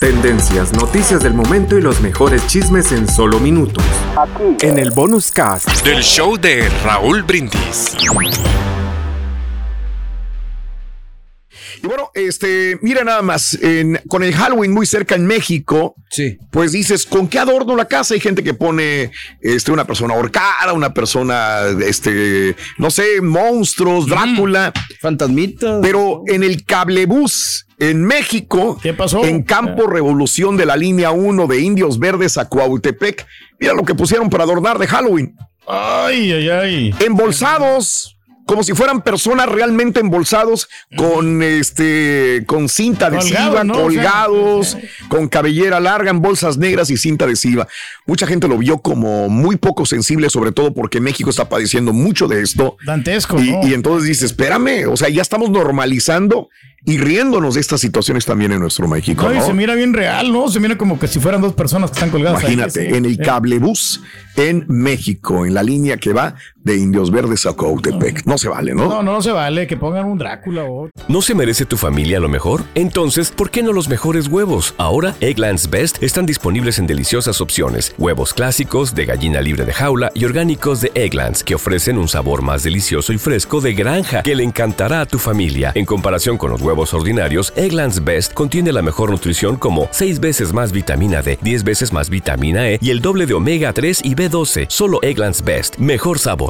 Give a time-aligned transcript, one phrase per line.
[0.00, 3.84] Tendencias, noticias del momento y los mejores chismes en solo minutos.
[4.62, 7.94] En el bonus cast del show de Raúl Brindis.
[11.82, 16.38] Y bueno, este, mira nada más, en, con el Halloween muy cerca en México, sí.
[16.50, 18.14] pues dices, ¿con qué adorno la casa?
[18.14, 24.72] Hay gente que pone este, una persona ahorcada, una persona, este, no sé, monstruos, Drácula.
[24.98, 25.80] Fantasmitas.
[25.82, 29.24] Pero en el cablebús en México, ¿Qué pasó?
[29.24, 33.26] en Campo Revolución de la línea 1 de Indios Verdes a Cuautepec,
[33.58, 35.34] mira lo que pusieron para adornar de Halloween.
[35.66, 36.94] Ay, ay, ay.
[37.00, 38.16] Embolsados
[38.50, 43.74] como si fueran personas realmente embolsados con este con cinta adhesiva, ¿no?
[43.74, 47.68] colgados, O sea, con cabellera larga, en bolsas negras y cinta adhesiva.
[48.06, 52.26] Mucha gente lo vio como muy poco sensible, sobre todo porque México está padeciendo mucho
[52.26, 52.76] de esto.
[52.84, 53.68] Dantesco, Y, ¿no?
[53.68, 56.48] y entonces dice, espérame, o sea, ya estamos normalizando
[56.84, 59.28] y riéndonos de estas situaciones también en nuestro México.
[59.28, 59.46] No, y ¿no?
[59.46, 60.48] se mira bien real, ¿no?
[60.48, 62.42] Se mira como que si fueran dos personas que están colgadas.
[62.42, 62.96] ahí, Imagínate, sí.
[62.96, 64.00] en el Eh, cablebús
[64.36, 68.24] en México, en la línea que va de Indios Verdes a Cuautepec.
[68.26, 68.88] No se vale, ¿no?
[68.88, 72.20] No, no, no se vale que pongan un Drácula o ¿No se merece tu familia
[72.20, 72.62] lo mejor?
[72.74, 74.74] Entonces, ¿por qué no los mejores huevos?
[74.78, 77.94] Ahora, Eggland's Best están disponibles en deliciosas opciones.
[77.98, 82.42] Huevos clásicos, de gallina libre de jaula y orgánicos de Egglands, que ofrecen un sabor
[82.42, 85.72] más delicioso y fresco de granja que le encantará a tu familia.
[85.74, 90.52] En comparación con los huevos ordinarios, Eggland's Best contiene la mejor nutrición como 6 veces
[90.52, 94.14] más vitamina D, 10 veces más vitamina E y el doble de omega 3 y
[94.14, 94.66] B12.
[94.68, 95.76] Solo Eggland's Best.
[95.76, 96.49] Mejor sabor,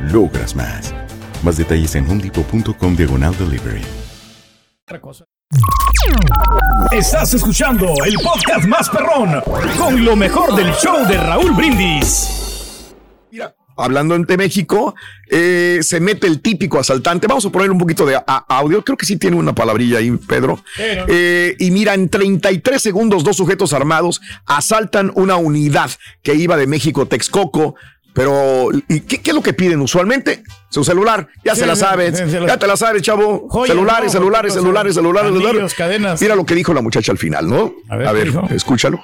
[0.00, 0.94] logras más.
[1.42, 3.82] Más detalles en homedepot.com diagonal delivery.
[4.84, 5.24] otra cosa.
[6.92, 9.40] Estás escuchando el podcast más perrón
[9.78, 12.94] con lo mejor del show de Raúl Brindis.
[13.30, 14.94] Mira, hablando entre México,
[15.30, 17.26] eh, se mete el típico asaltante.
[17.26, 18.84] Vamos a poner un poquito de a- audio.
[18.84, 20.62] Creo que sí tiene una palabrilla ahí, Pedro.
[20.78, 25.90] Eh, y mira, en 33 segundos, dos sujetos armados asaltan una unidad
[26.22, 27.74] que iba de México Texcoco.
[28.16, 30.42] Pero, ¿y qué, qué es lo que piden usualmente?
[30.70, 33.46] Su celular, ya Sí, se la sabes, sí, ya te la sabes, chavo.
[33.48, 34.10] Joyas, celulares, ¿no?
[34.20, 35.74] celulares, celulares, celulares, anillos, celulares.
[35.74, 36.22] cadenas.
[36.22, 37.72] Mira lo que dijo la muchacha al final, ¿no?
[37.90, 38.98] A ver, a ¿qué ver escúchalo.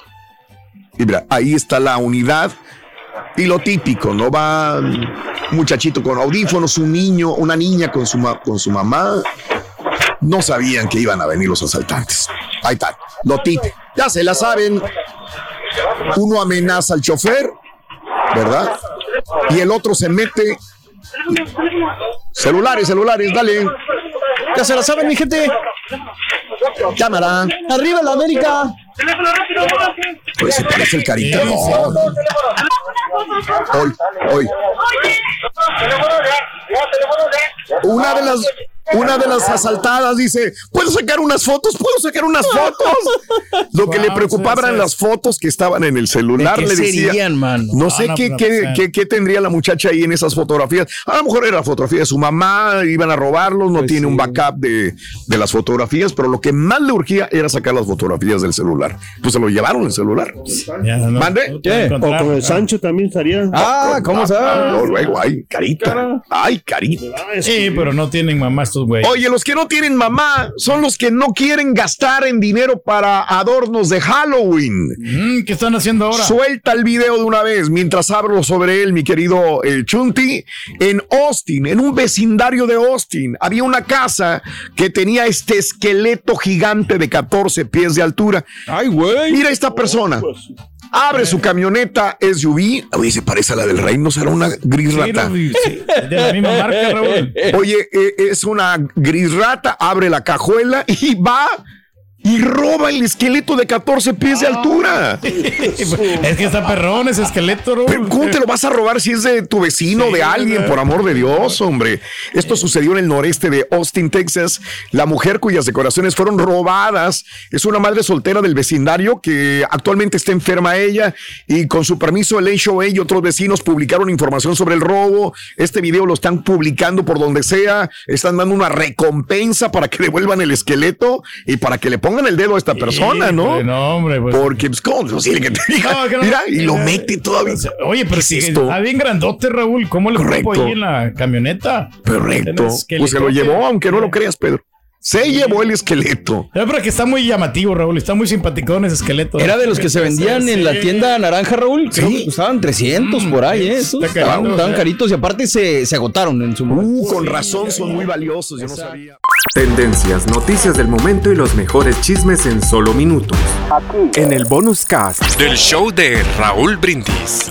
[0.99, 2.51] Y mira, ahí está la unidad.
[3.37, 4.31] Y lo típico, ¿no?
[4.31, 5.07] Va un
[5.51, 9.17] muchachito con audífonos, un niño, una niña con su, ma- con su mamá.
[10.23, 12.29] No sabían que iban a venir los asaltantes.
[12.63, 13.75] Ahí está, lo típico.
[13.95, 14.81] Ya se la saben.
[16.17, 17.51] Uno amenaza al chofer,
[18.35, 18.73] ¿verdad?
[19.51, 20.57] Y el otro se mete.
[22.33, 23.67] Celulares, celulares, dale.
[24.57, 25.51] Ya se la saben, mi gente.
[26.99, 27.47] Cámara.
[27.71, 28.65] Arriba la América.
[30.39, 31.45] Pues se parece el carita.
[31.45, 31.55] No.
[33.75, 33.93] Hoy,
[34.31, 34.49] hoy.
[37.85, 38.41] Una de las,
[38.95, 41.77] una de las asaltadas dice, ¿puedo sacar unas fotos?
[41.77, 43.69] ¿Puedo sacar unas fotos?
[43.73, 44.79] Lo que le preocupaba sí, eran sí.
[44.79, 46.57] las fotos que estaban en el celular.
[46.57, 47.65] ¿De qué le decía, serían, mano?
[47.75, 50.87] no Ah, sé no, qué, qué, qué- qué tendría la muchacha ahí en esas fotografías.
[51.07, 54.07] A lo mejor era la fotografía de su mamá, iban a robarlos, no Pues tiene
[54.07, 54.95] un backup de,
[55.27, 58.99] de las fotografías, pero lo que más le urgía era sacar las fotografías del celular.
[59.23, 60.33] Pues se lo llevaron el celular.
[60.85, 61.59] Ya, no, ¿Mande?
[61.63, 61.91] ¿Qué?
[61.95, 63.49] O con el Sancho también estaría.
[63.53, 64.73] Ah, ¿cómo Ah, sabes?
[64.73, 66.23] no, luego, ay, carita.
[66.31, 67.17] Ay, carita.
[67.41, 69.09] Sí, pero no tienen mamás estos güeyes.
[69.09, 73.23] Oye, los que no tienen mamá son los que no quieren gastar en dinero para
[73.23, 74.89] adornos de Halloween.
[74.99, 76.25] Mm, ¿Qué están haciendo ahora?
[76.25, 80.45] Suelta el video de una vez mientras hablo sobre él, mi querido eh, Chunti.
[80.81, 84.43] En Austin, en un vecindario de Austin, había una casa
[84.77, 88.45] que tenía este esqueleto gigante de 14 pies de altura.
[88.67, 89.33] Ay, güey.
[89.33, 90.21] Mira esta persona.
[90.93, 92.89] Abre su camioneta SUV.
[92.93, 95.31] Oye, se parece a la del rey, no será una gris rata.
[95.65, 97.35] Sí, de la misma marca, Raúl.
[97.59, 101.49] Oye, eh, es una gris rata, abre la cajuela y va
[102.23, 105.19] y roba el esqueleto de 14 pies de altura.
[106.23, 107.87] Es que está perrón ese esqueleto, Raúl.
[107.87, 110.67] Pero ¿cómo te lo vas a robar si es de tu vecino, Sí, de alguien,
[110.67, 112.01] por amor de Dios, hombre?
[112.33, 114.61] Esto sucedió en el noreste de Austin, Texas.
[114.91, 120.33] La mujer cuyas decoraciones fueron robadas es una madre soltera del vecindario que actualmente está
[120.33, 121.15] enferma ella
[121.47, 125.35] y con su permiso el HOA y otros vecinos publicaron información sobre el robo.
[125.57, 127.91] Este video lo están publicando por donde sea.
[128.07, 132.37] Están dando una recompensa para que devuelvan el esqueleto y para que le pongan el
[132.37, 133.63] dedo a esta persona, ¿no?
[133.63, 134.35] No, hombre, pues.
[134.37, 135.93] Porque, pues, ¿cómo es posible que te diga?
[135.93, 136.23] No, no.
[136.23, 137.55] Mira, y lo mete todavía.
[137.85, 138.63] Oye, pero ¿Qué es si esto?
[138.63, 139.89] está bien grandote, Raúl.
[139.89, 140.51] ¿Cómo le Correcto.
[140.51, 141.91] pongo ahí en la camioneta?
[142.07, 142.67] Correcto.
[142.99, 144.65] Pues se lo llevó, aunque no lo creas, Pedro.
[145.05, 146.49] Se llevó el esqueleto.
[146.55, 147.99] Ya, pero que está muy llamativo, Raúl.
[147.99, 149.41] Está muy simpaticón ese esqueleto.
[149.41, 151.91] Era de los que se vendían en la tienda naranja, Raúl.
[151.93, 152.19] Creo Sí.
[152.19, 153.79] que costaban 300 por ahí, ¿eh?
[153.79, 154.77] Esos Está estaban, carito, estaban ¿eh?
[154.77, 157.03] caritos y aparte se, se agotaron en su momento.
[157.03, 158.61] Uh, con razón son muy valiosos.
[158.61, 159.19] Yo no sabía.
[159.55, 163.37] Tendencias, noticias del momento y los mejores chismes en solo minutos.
[164.15, 165.37] En el bonus cast.
[165.37, 167.51] Del show de Raúl Brindis.